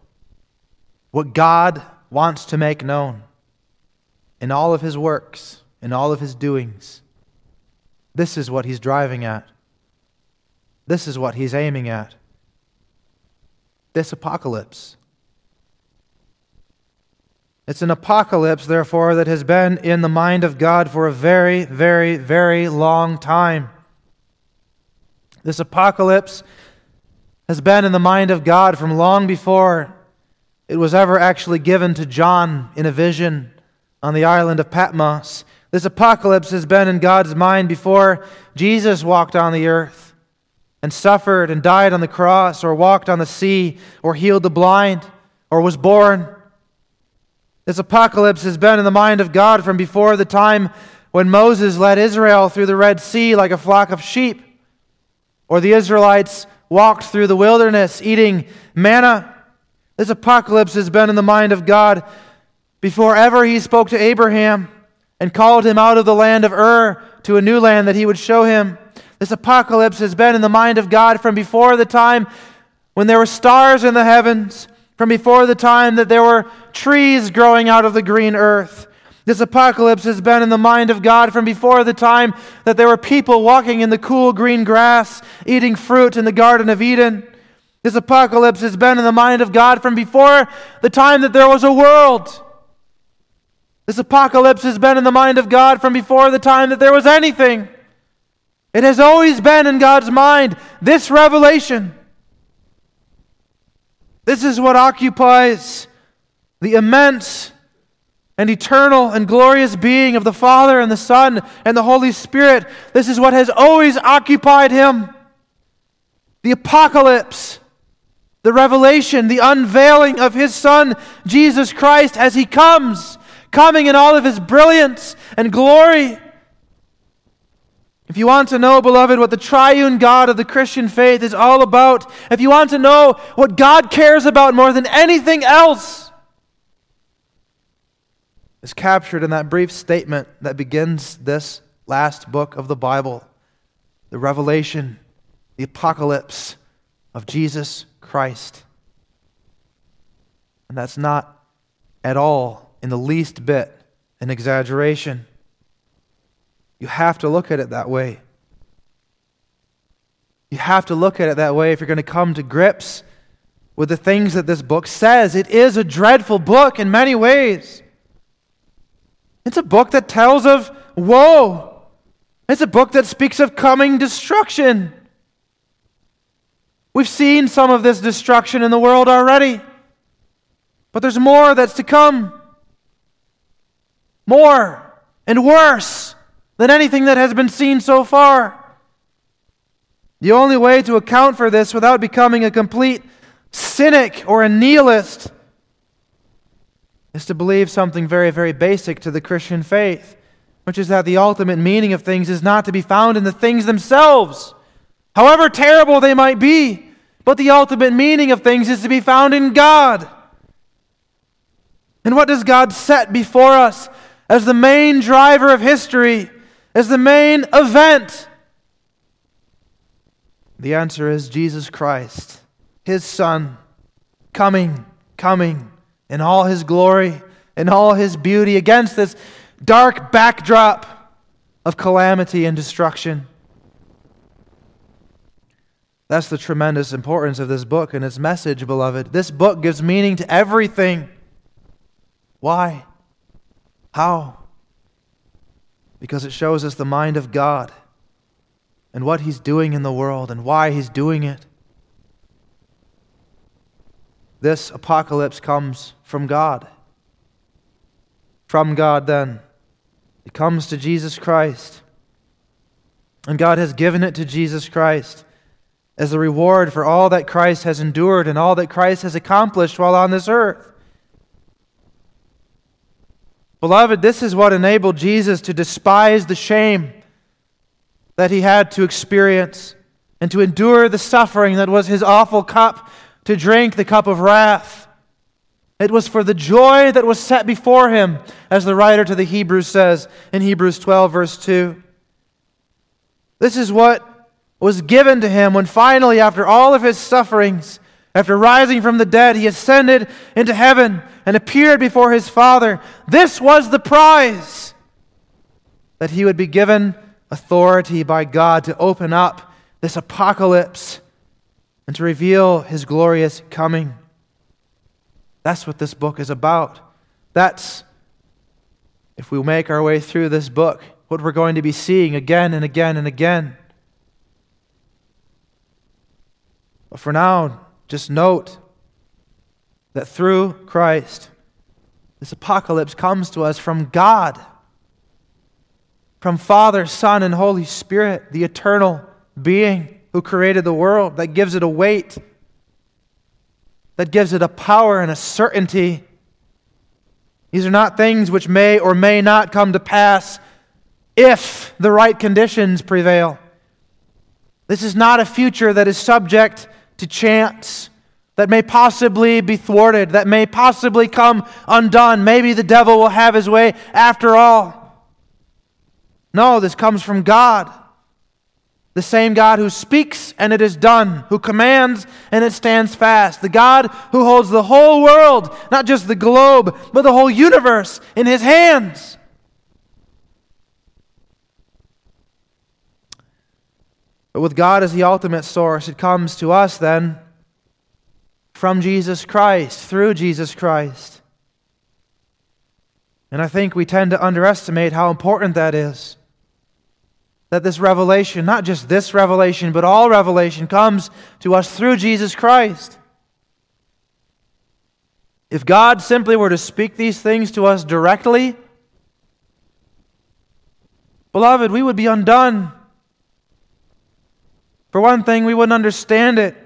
[1.10, 3.22] What God wants to make known
[4.40, 7.02] in all of his works, in all of his doings.
[8.14, 9.46] This is what he's driving at.
[10.86, 12.14] This is what he's aiming at.
[13.92, 14.96] This apocalypse.
[17.68, 21.66] It's an apocalypse, therefore, that has been in the mind of God for a very,
[21.66, 23.68] very, very long time.
[25.44, 26.42] This apocalypse
[27.48, 29.94] has been in the mind of God from long before
[30.68, 33.52] it was ever actually given to John in a vision
[34.02, 35.44] on the island of Patmos.
[35.70, 38.24] This apocalypse has been in God's mind before
[38.56, 40.14] Jesus walked on the earth
[40.82, 44.50] and suffered and died on the cross, or walked on the sea, or healed the
[44.50, 45.02] blind,
[45.50, 46.28] or was born.
[47.64, 50.68] This apocalypse has been in the mind of God from before the time
[51.10, 54.42] when Moses led Israel through the Red Sea like a flock of sheep,
[55.54, 59.32] or the Israelites walked through the wilderness eating manna.
[59.96, 62.02] This apocalypse has been in the mind of God
[62.80, 64.68] before ever he spoke to Abraham
[65.20, 68.04] and called him out of the land of Ur to a new land that he
[68.04, 68.76] would show him.
[69.20, 72.26] This apocalypse has been in the mind of God from before the time
[72.94, 77.30] when there were stars in the heavens, from before the time that there were trees
[77.30, 78.88] growing out of the green earth.
[79.24, 82.34] This apocalypse has been in the mind of God from before the time
[82.64, 86.68] that there were people walking in the cool green grass, eating fruit in the Garden
[86.68, 87.26] of Eden.
[87.82, 90.46] This apocalypse has been in the mind of God from before
[90.82, 92.42] the time that there was a world.
[93.86, 96.92] This apocalypse has been in the mind of God from before the time that there
[96.92, 97.68] was anything.
[98.74, 101.94] It has always been in God's mind, this revelation.
[104.24, 105.86] This is what occupies
[106.60, 107.52] the immense
[108.36, 112.66] and eternal and glorious being of the Father and the Son and the Holy Spirit.
[112.92, 115.08] This is what has always occupied him.
[116.42, 117.60] The apocalypse,
[118.42, 123.18] the revelation, the unveiling of his Son, Jesus Christ, as he comes
[123.50, 126.18] coming in all of his brilliance and glory.
[128.08, 131.32] If you want to know, beloved, what the triune God of the Christian faith is
[131.32, 136.03] all about, if you want to know what God cares about more than anything else,
[138.64, 143.22] is captured in that brief statement that begins this last book of the Bible
[144.08, 144.98] the revelation,
[145.56, 146.56] the apocalypse
[147.14, 148.62] of Jesus Christ.
[150.68, 151.44] And that's not
[152.04, 153.76] at all in the least bit
[154.20, 155.26] an exaggeration.
[156.78, 158.20] You have to look at it that way.
[160.50, 163.02] You have to look at it that way if you're going to come to grips
[163.74, 165.34] with the things that this book says.
[165.34, 167.82] It is a dreadful book in many ways.
[169.44, 171.82] It's a book that tells of woe.
[172.48, 174.92] It's a book that speaks of coming destruction.
[176.94, 179.60] We've seen some of this destruction in the world already,
[180.92, 182.40] but there's more that's to come
[184.26, 186.14] more and worse
[186.56, 188.60] than anything that has been seen so far.
[190.20, 193.02] The only way to account for this without becoming a complete
[193.50, 195.30] cynic or a nihilist
[197.14, 200.16] is to believe something very, very basic to the Christian faith,
[200.64, 203.32] which is that the ultimate meaning of things is not to be found in the
[203.32, 204.54] things themselves,
[205.14, 206.90] however terrible they might be,
[207.24, 210.06] but the ultimate meaning of things is to be found in God.
[212.04, 213.88] And what does God set before us?
[214.28, 216.30] as the main driver of history,
[216.74, 218.28] as the main event?
[220.58, 222.40] The answer is Jesus Christ,
[222.84, 223.58] his Son,
[224.32, 224.86] coming,
[225.16, 225.70] coming
[226.08, 227.20] in all his glory,
[227.56, 229.16] in all his beauty, against this
[229.64, 230.86] dark backdrop
[231.64, 233.26] of calamity and destruction.
[236.08, 239.12] That's the tremendous importance of this book and its message, beloved.
[239.12, 241.08] This book gives meaning to everything.
[242.40, 242.84] Why?
[243.94, 244.38] How?
[245.98, 247.72] Because it shows us the mind of God
[248.92, 251.46] and what He's doing in the world and why He's doing it.
[254.44, 256.68] This apocalypse comes from God.
[258.44, 259.40] From God, then,
[260.26, 261.80] it comes to Jesus Christ.
[263.26, 265.24] And God has given it to Jesus Christ
[265.96, 269.78] as a reward for all that Christ has endured and all that Christ has accomplished
[269.78, 270.74] while on this earth.
[273.60, 276.92] Beloved, this is what enabled Jesus to despise the shame
[278.16, 279.74] that he had to experience
[280.20, 282.90] and to endure the suffering that was his awful cup,
[283.24, 284.86] to drink the cup of wrath.
[285.80, 288.18] It was for the joy that was set before him,
[288.50, 291.82] as the writer to the Hebrews says in Hebrews 12, verse 2.
[293.38, 297.80] This is what was given to him when finally, after all of his sufferings,
[298.14, 302.80] after rising from the dead, he ascended into heaven and appeared before his Father.
[303.08, 304.72] This was the prize
[305.98, 306.94] that he would be given
[307.30, 311.00] authority by God to open up this apocalypse
[311.86, 313.94] and to reveal his glorious coming.
[315.42, 316.80] That's what this book is about.
[317.32, 317.84] That's,
[319.16, 322.54] if we make our way through this book, what we're going to be seeing again
[322.54, 323.56] and again and again.
[326.88, 328.56] But for now, just note
[329.92, 331.28] that through Christ,
[332.20, 334.40] this apocalypse comes to us from God,
[336.20, 339.02] from Father, Son, and Holy Spirit, the eternal
[339.40, 342.16] being who created the world, that gives it a weight,
[343.96, 346.04] that gives it a power and a certainty.
[347.50, 350.38] These are not things which may or may not come to pass
[351.16, 353.40] if the right conditions prevail.
[354.68, 357.90] This is not a future that is subject to chance
[358.36, 362.22] that may possibly be thwarted, that may possibly come undone.
[362.22, 364.96] Maybe the devil will have his way after all.
[366.32, 367.72] No, this comes from God.
[368.94, 373.42] The same God who speaks and it is done, who commands and it stands fast.
[373.42, 378.00] The God who holds the whole world, not just the globe, but the whole universe
[378.14, 379.18] in his hands.
[384.32, 387.18] But with God as the ultimate source, it comes to us then
[388.52, 391.20] from Jesus Christ, through Jesus Christ.
[393.32, 396.16] And I think we tend to underestimate how important that is.
[397.54, 402.34] That this revelation, not just this revelation, but all revelation, comes to us through Jesus
[402.34, 402.98] Christ.
[405.50, 408.56] If God simply were to speak these things to us directly,
[411.30, 412.72] beloved, we would be undone.
[414.90, 416.56] For one thing, we wouldn't understand it.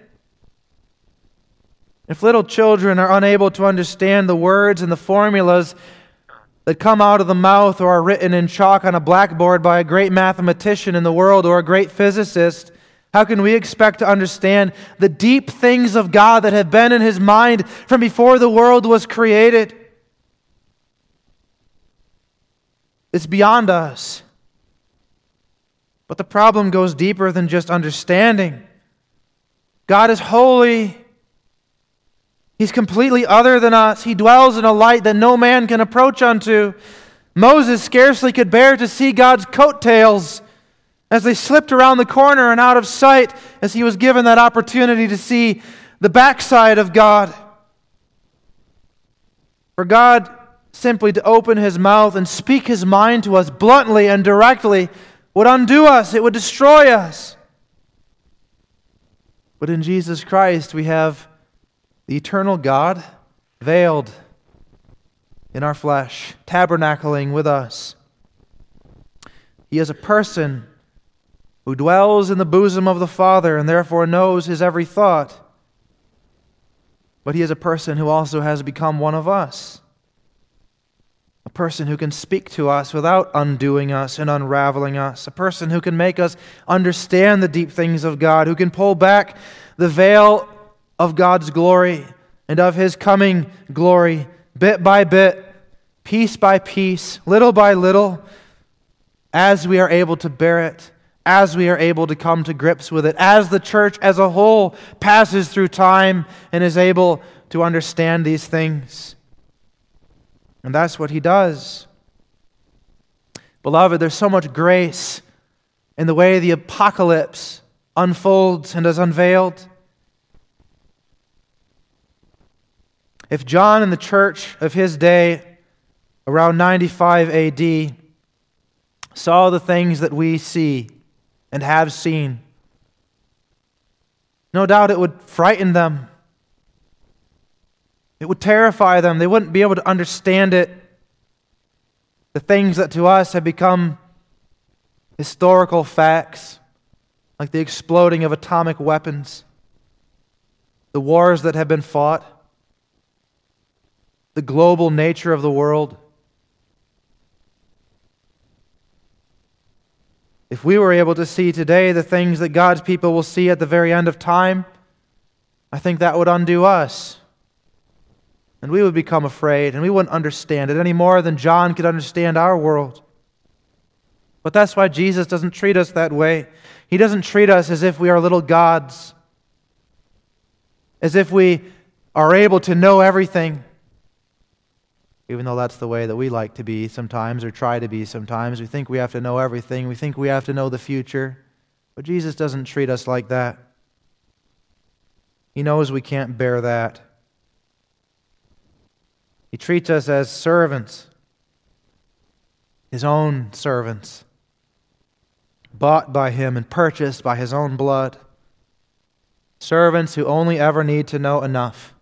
[2.08, 5.74] If little children are unable to understand the words and the formulas
[6.68, 9.80] that come out of the mouth or are written in chalk on a blackboard by
[9.80, 12.70] a great mathematician in the world or a great physicist,
[13.14, 17.00] how can we expect to understand the deep things of God that have been in
[17.00, 19.74] his mind from before the world was created?
[23.14, 24.22] It's beyond us.
[26.06, 28.62] But the problem goes deeper than just understanding.
[29.86, 30.97] God is holy.
[32.58, 34.02] He's completely other than us.
[34.02, 36.74] He dwells in a light that no man can approach unto.
[37.34, 40.42] Moses scarcely could bear to see God's coattails
[41.10, 43.32] as they slipped around the corner and out of sight
[43.62, 45.62] as he was given that opportunity to see
[46.00, 47.32] the backside of God.
[49.76, 50.28] For God
[50.72, 54.88] simply to open his mouth and speak his mind to us bluntly and directly
[55.32, 57.36] would undo us, it would destroy us.
[59.60, 61.28] But in Jesus Christ, we have
[62.08, 63.04] the eternal God
[63.60, 64.10] veiled
[65.54, 67.94] in our flesh, tabernacling with us.
[69.70, 70.66] He is a person
[71.66, 75.38] who dwells in the bosom of the Father and therefore knows his every thought.
[77.24, 79.80] But he is a person who also has become one of us
[81.48, 85.70] a person who can speak to us without undoing us and unraveling us, a person
[85.70, 86.36] who can make us
[86.68, 89.34] understand the deep things of God, who can pull back
[89.78, 90.46] the veil
[90.98, 92.04] of God's glory
[92.48, 94.26] and of His coming glory
[94.56, 95.44] bit by bit,
[96.04, 98.22] piece by piece, little by little,
[99.32, 100.90] as we are able to bear it,
[101.24, 104.30] as we are able to come to grips with it, as the church as a
[104.30, 109.14] whole passes through time and is able to understand these things.
[110.62, 111.86] And that's what he does.
[113.62, 115.20] Beloved, there's so much grace
[115.96, 117.60] in the way the apocalypse
[117.96, 119.68] unfolds and is unveiled.
[123.30, 125.42] If John and the church of his day,
[126.26, 127.94] around 95 AD,
[129.14, 130.88] saw the things that we see
[131.52, 132.40] and have seen,
[134.54, 136.08] no doubt it would frighten them.
[138.18, 139.18] It would terrify them.
[139.18, 140.70] They wouldn't be able to understand it.
[142.32, 143.98] The things that to us have become
[145.18, 146.58] historical facts,
[147.38, 149.44] like the exploding of atomic weapons,
[150.92, 152.37] the wars that have been fought,
[154.38, 155.96] the global nature of the world.
[160.48, 163.58] If we were able to see today the things that God's people will see at
[163.58, 164.64] the very end of time,
[165.72, 167.18] I think that would undo us.
[168.62, 171.84] And we would become afraid and we wouldn't understand it any more than John could
[171.84, 173.02] understand our world.
[174.44, 176.46] But that's why Jesus doesn't treat us that way.
[176.86, 179.14] He doesn't treat us as if we are little gods,
[181.02, 181.64] as if we
[182.14, 183.64] are able to know everything.
[185.28, 188.04] Even though that's the way that we like to be sometimes or try to be
[188.04, 188.60] sometimes.
[188.60, 191.44] We think we have to know everything, we think we have to know the future.
[191.94, 193.58] But Jesus doesn't treat us like that.
[195.54, 197.00] He knows we can't bear that.
[199.50, 201.08] He treats us as servants,
[202.90, 204.24] his own servants,
[205.72, 208.18] bought by him and purchased by his own blood.
[209.58, 211.94] Servants who only ever need to know enough,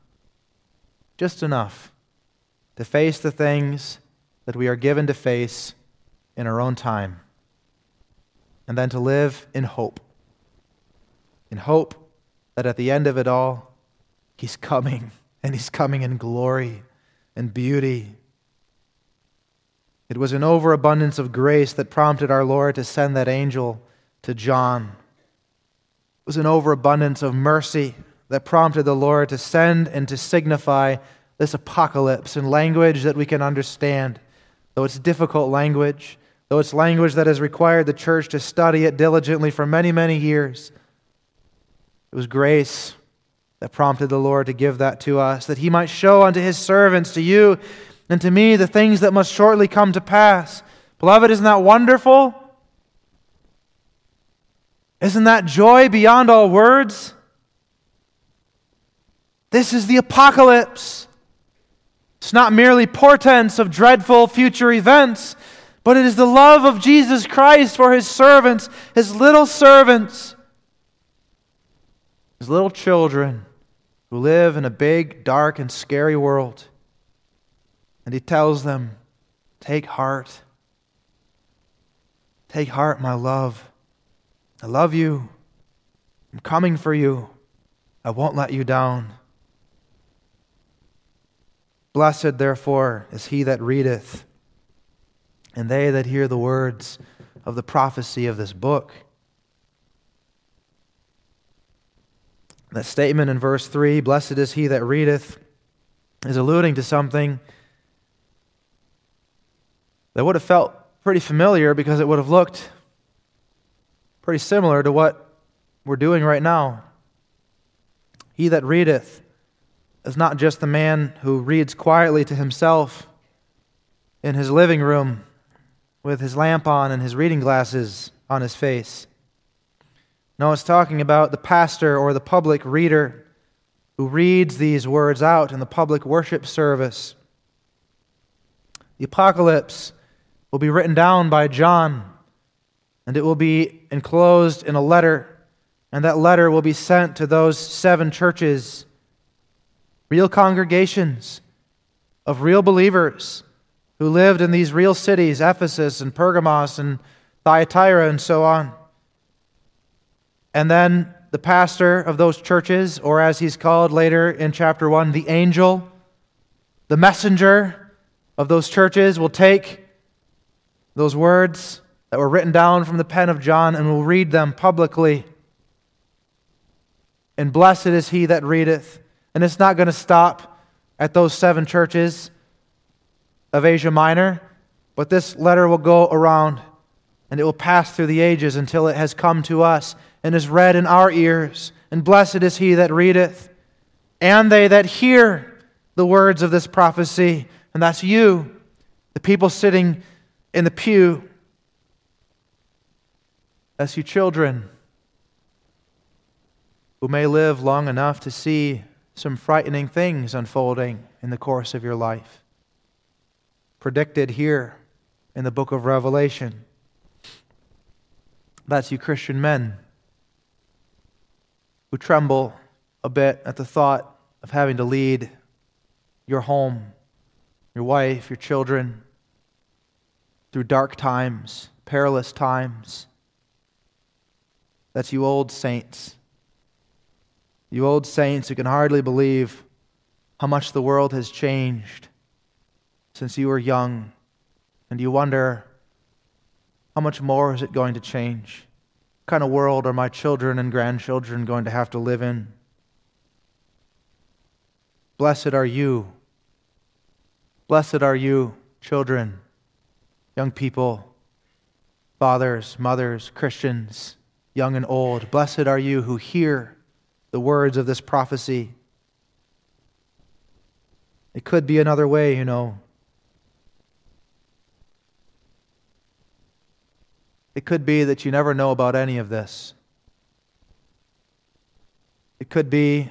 [1.16, 1.92] just enough,
[2.76, 3.98] to face the things
[4.44, 5.74] that we are given to face
[6.36, 7.20] in our own time,
[8.68, 10.00] and then to live in hope.
[11.50, 11.94] In hope
[12.54, 13.72] that at the end of it all,
[14.36, 15.10] He's coming,
[15.42, 16.82] and He's coming in glory
[17.34, 18.16] and beauty.
[20.08, 23.80] It was an overabundance of grace that prompted our Lord to send that angel
[24.22, 24.92] to John.
[24.92, 27.94] It was an overabundance of mercy
[28.28, 30.96] that prompted the Lord to send and to signify
[31.38, 34.20] this apocalypse in language that we can understand,
[34.74, 36.18] though it's difficult language,
[36.48, 40.16] though it's language that has required the church to study it diligently for many, many
[40.16, 40.72] years.
[42.12, 42.94] It was grace
[43.60, 46.56] that prompted the Lord to give that to us, that he might show unto his
[46.56, 47.58] servants, to you
[48.08, 50.62] and to me, the things that must shortly come to pass.
[50.98, 52.34] Beloved, isn't that wonderful?
[55.00, 57.14] Isn't that joy beyond all words?
[59.50, 61.08] This is the apocalypse.
[62.26, 65.36] It's not merely portents of dreadful future events,
[65.84, 70.34] but it is the love of Jesus Christ for his servants, his little servants
[72.38, 73.44] his little children
[74.10, 76.64] who live in a big, dark, and scary world.
[78.04, 78.92] And he tells them,
[79.60, 80.42] Take heart.
[82.48, 83.70] Take heart, my love.
[84.62, 85.28] I love you.
[86.32, 87.30] I'm coming for you.
[88.04, 89.12] I won't let you down.
[91.96, 94.26] Blessed, therefore, is he that readeth,
[95.54, 96.98] and they that hear the words
[97.46, 98.92] of the prophecy of this book.
[102.70, 105.38] That statement in verse 3, blessed is he that readeth,
[106.26, 107.40] is alluding to something
[110.12, 112.68] that would have felt pretty familiar because it would have looked
[114.20, 115.34] pretty similar to what
[115.86, 116.84] we're doing right now.
[118.34, 119.22] He that readeth
[120.06, 123.06] is not just the man who reads quietly to himself
[124.22, 125.24] in his living room
[126.02, 129.06] with his lamp on and his reading glasses on his face.
[130.38, 133.26] No, it's talking about the pastor or the public reader
[133.96, 137.14] who reads these words out in the public worship service.
[138.98, 139.92] The apocalypse
[140.50, 142.10] will be written down by John,
[143.06, 145.38] and it will be enclosed in a letter,
[145.92, 148.85] and that letter will be sent to those seven churches,
[150.08, 151.40] real congregations
[152.24, 153.42] of real believers
[153.98, 156.98] who lived in these real cities, Ephesus and Pergamos and
[157.44, 158.72] Thyatira and so on.
[160.52, 165.12] And then the pastor of those churches, or as he's called later in chapter 1,
[165.12, 165.88] the angel,
[166.88, 167.92] the messenger
[168.38, 169.84] of those churches, will take
[170.94, 171.80] those words
[172.10, 175.24] that were written down from the pen of John and will read them publicly.
[177.36, 179.00] And blessed is he that readeth.
[179.36, 180.62] And it's not going to stop
[180.98, 182.30] at those seven churches
[183.52, 184.40] of Asia Minor,
[184.94, 186.58] but this letter will go around
[187.30, 190.48] and it will pass through the ages until it has come to us and is
[190.48, 191.72] read in our ears.
[191.90, 193.50] And blessed is he that readeth,
[194.22, 195.60] and they that hear
[195.96, 197.46] the words of this prophecy.
[197.74, 198.58] And that's you,
[199.12, 200.02] the people sitting
[200.54, 201.28] in the pew.
[203.76, 204.70] That's you, children,
[207.02, 208.82] who may live long enough to see
[209.16, 212.44] some frightening things unfolding in the course of your life.
[213.80, 214.76] Predicted here
[215.34, 216.64] in the book of Revelation.
[218.68, 219.78] That's you, Christian men,
[221.90, 222.54] who tremble
[223.02, 225.30] a bit at the thought of having to lead
[226.26, 226.92] your home,
[227.74, 229.02] your wife, your children
[230.52, 233.06] through dark times, perilous times.
[234.92, 236.15] That's you, old saints.
[237.70, 239.64] You old saints who can hardly believe
[240.40, 242.08] how much the world has changed
[243.14, 244.12] since you were young,
[244.90, 245.64] and you wonder
[246.94, 248.66] how much more is it going to change?
[249.24, 252.48] What kind of world are my children and grandchildren going to have to live in?
[255.16, 256.12] Blessed are you.
[257.68, 259.40] Blessed are you, children,
[260.36, 261.14] young people,
[262.18, 264.16] fathers, mothers, Christians,
[264.54, 265.30] young and old.
[265.30, 266.75] Blessed are you who hear
[267.36, 268.70] the words of this prophecy.
[271.34, 272.78] It could be another way, you know.
[277.54, 279.74] It could be that you never know about any of this.
[282.40, 283.10] It could be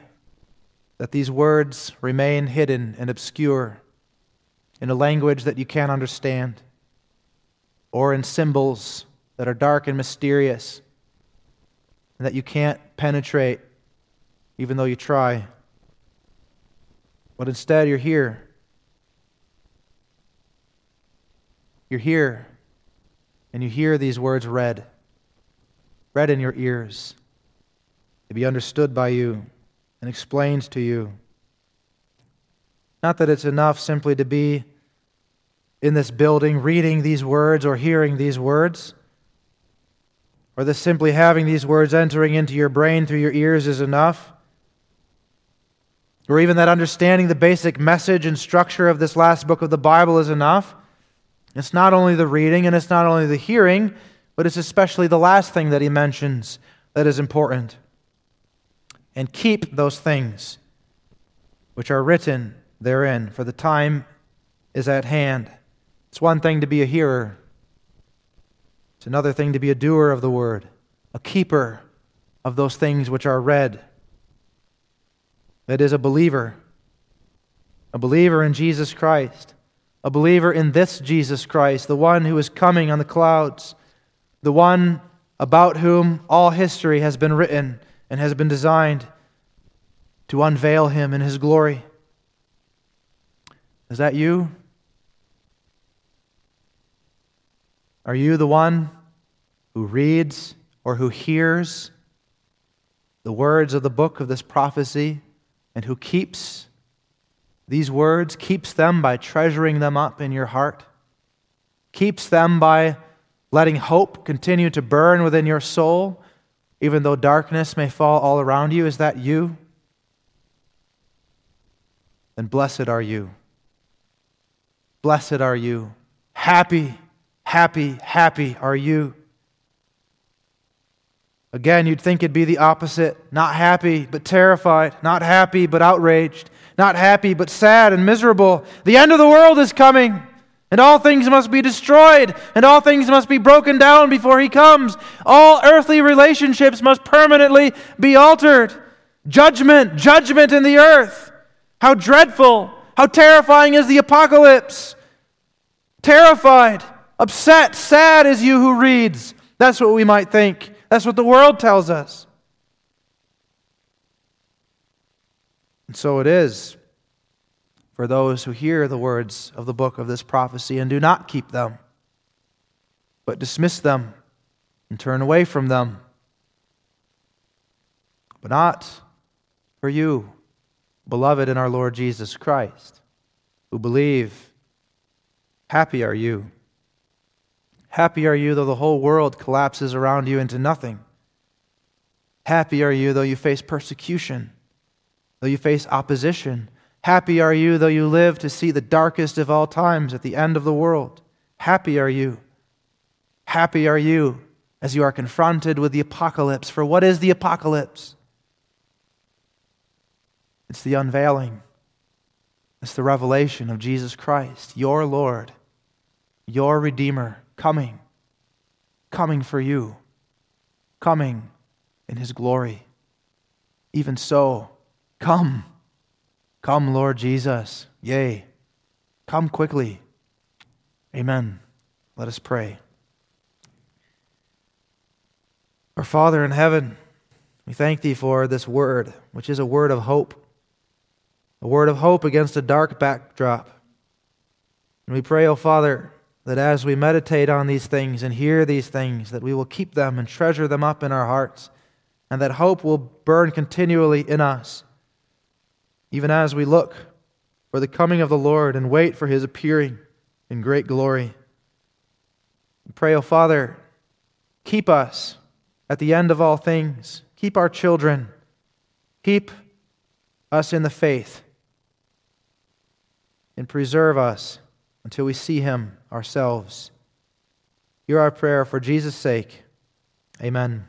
[0.98, 3.80] that these words remain hidden and obscure
[4.82, 6.64] in a language that you can't understand,
[7.92, 9.06] or in symbols
[9.38, 10.82] that are dark and mysterious
[12.18, 13.60] and that you can't penetrate
[14.58, 15.48] even though you try.
[17.38, 18.42] But instead, you're here.
[21.90, 22.48] You're here
[23.54, 24.86] and you hear these words read,
[26.14, 27.16] read in your ears,
[28.28, 29.46] to be understood by you
[30.02, 31.14] and explained to you.
[33.02, 34.66] Not that it's enough simply to be
[35.82, 38.94] in this building reading these words or hearing these words,
[40.58, 44.34] or that simply having these words entering into your brain through your ears is enough,
[46.28, 49.78] or even that understanding the basic message and structure of this last book of the
[49.78, 50.74] Bible is enough.
[51.56, 53.94] It's not only the reading and it's not only the hearing,
[54.36, 56.60] but it's especially the last thing that he mentions
[56.94, 57.78] that is important.
[59.16, 60.58] And keep those things
[61.76, 64.06] which are written therein, for the time
[64.74, 65.50] is at hand.
[66.10, 67.38] It's one thing to be a hearer,
[68.98, 70.68] it's another thing to be a doer of the word,
[71.14, 71.82] a keeper
[72.44, 73.80] of those things which are read.
[75.68, 76.56] That is a believer,
[77.94, 79.56] a believer in Jesus Christ
[80.06, 83.74] a believer in this Jesus Christ, the one who is coming on the clouds,
[84.44, 85.02] the one
[85.40, 89.08] about whom all history has been written and has been designed
[90.28, 91.84] to unveil him in his glory.
[93.90, 94.52] Is that you?
[98.06, 98.92] Are you the one
[99.74, 100.54] who reads
[100.84, 101.90] or who hears
[103.24, 105.22] the words of the book of this prophecy
[105.76, 106.68] and who keeps
[107.68, 110.84] these words, keeps them by treasuring them up in your heart,
[111.92, 112.98] keeps them by
[113.52, 116.22] letting hope continue to burn within your soul,
[116.82, 118.86] even though darkness may fall all around you.
[118.86, 119.58] Is that you?
[122.36, 123.32] Then blessed are you.
[125.02, 125.94] Blessed are you.
[126.34, 126.98] Happy,
[127.44, 129.14] happy, happy are you.
[131.56, 133.18] Again, you'd think it'd be the opposite.
[133.32, 134.96] Not happy, but terrified.
[135.02, 138.66] Not happy, but outraged not happy, but sad and miserable.
[138.84, 140.22] The end of the world is coming,
[140.72, 144.50] and all things must be destroyed, and all things must be broken down before He
[144.50, 144.98] comes.
[145.26, 148.74] All earthly relationships must permanently be altered.
[149.28, 151.32] Judgment, judgment in the earth.
[151.80, 154.96] How dreadful, how terrifying is the apocalypse.
[156.02, 156.84] Terrified,
[157.20, 159.34] upset, sad is you who reads.
[159.58, 160.72] That's what we might think.
[160.90, 162.28] That's what the world tells us.
[165.88, 166.78] And so it is
[167.94, 171.28] for those who hear the words of the book of this prophecy and do not
[171.28, 171.78] keep them,
[173.26, 174.14] but dismiss them
[174.90, 176.00] and turn away from them.
[178.42, 179.02] But not
[179.80, 180.32] for you,
[181.08, 183.02] beloved in our Lord Jesus Christ,
[183.72, 184.52] who believe.
[185.70, 186.52] Happy are you.
[187.96, 191.00] Happy are you though the whole world collapses around you into nothing.
[192.46, 194.52] Happy are you though you face persecution
[195.46, 196.70] though you face opposition.
[197.04, 200.36] Happy are you, though you live to see the darkest of all times at the
[200.36, 201.22] end of the world.
[201.58, 202.40] Happy are you.
[203.46, 204.42] Happy are you
[204.82, 206.68] as you are confronted with the apocalypse.
[206.68, 208.16] For what is the apocalypse?
[210.68, 211.62] It's the unveiling,
[212.82, 215.52] it's the revelation of Jesus Christ, your Lord,
[216.48, 218.00] your Redeemer, coming,
[219.12, 219.98] coming for you,
[221.00, 221.50] coming
[222.08, 222.86] in his glory.
[223.94, 224.70] Even so,
[225.20, 225.66] come.
[226.62, 227.88] Come, Lord Jesus.
[228.02, 228.46] Yea,
[229.28, 230.02] come quickly.
[231.16, 231.60] Amen.
[232.16, 232.80] Let us pray.
[235.98, 236.98] Our Father in heaven,
[237.66, 240.34] we thank thee for this word, which is a word of hope,
[241.62, 243.70] a word of hope against a dark backdrop.
[245.08, 246.12] And we pray, O oh Father,
[246.46, 249.96] that as we meditate on these things and hear these things, that we will keep
[249.96, 251.70] them and treasure them up in our hearts,
[252.32, 254.84] and that hope will burn continually in us
[256.16, 256.96] even as we look
[257.72, 260.00] for the coming of the Lord and wait for his appearing
[260.50, 261.34] in great glory.
[262.86, 263.76] We pray, O oh Father,
[264.64, 265.38] keep us
[265.90, 267.24] at the end of all things.
[267.36, 268.30] Keep our children.
[269.24, 269.52] Keep
[270.54, 271.42] us in the faith.
[273.58, 274.60] And preserve us
[275.06, 276.92] until we see him ourselves.
[278.08, 279.64] Hear our prayer for Jesus' sake.
[280.42, 280.86] Amen.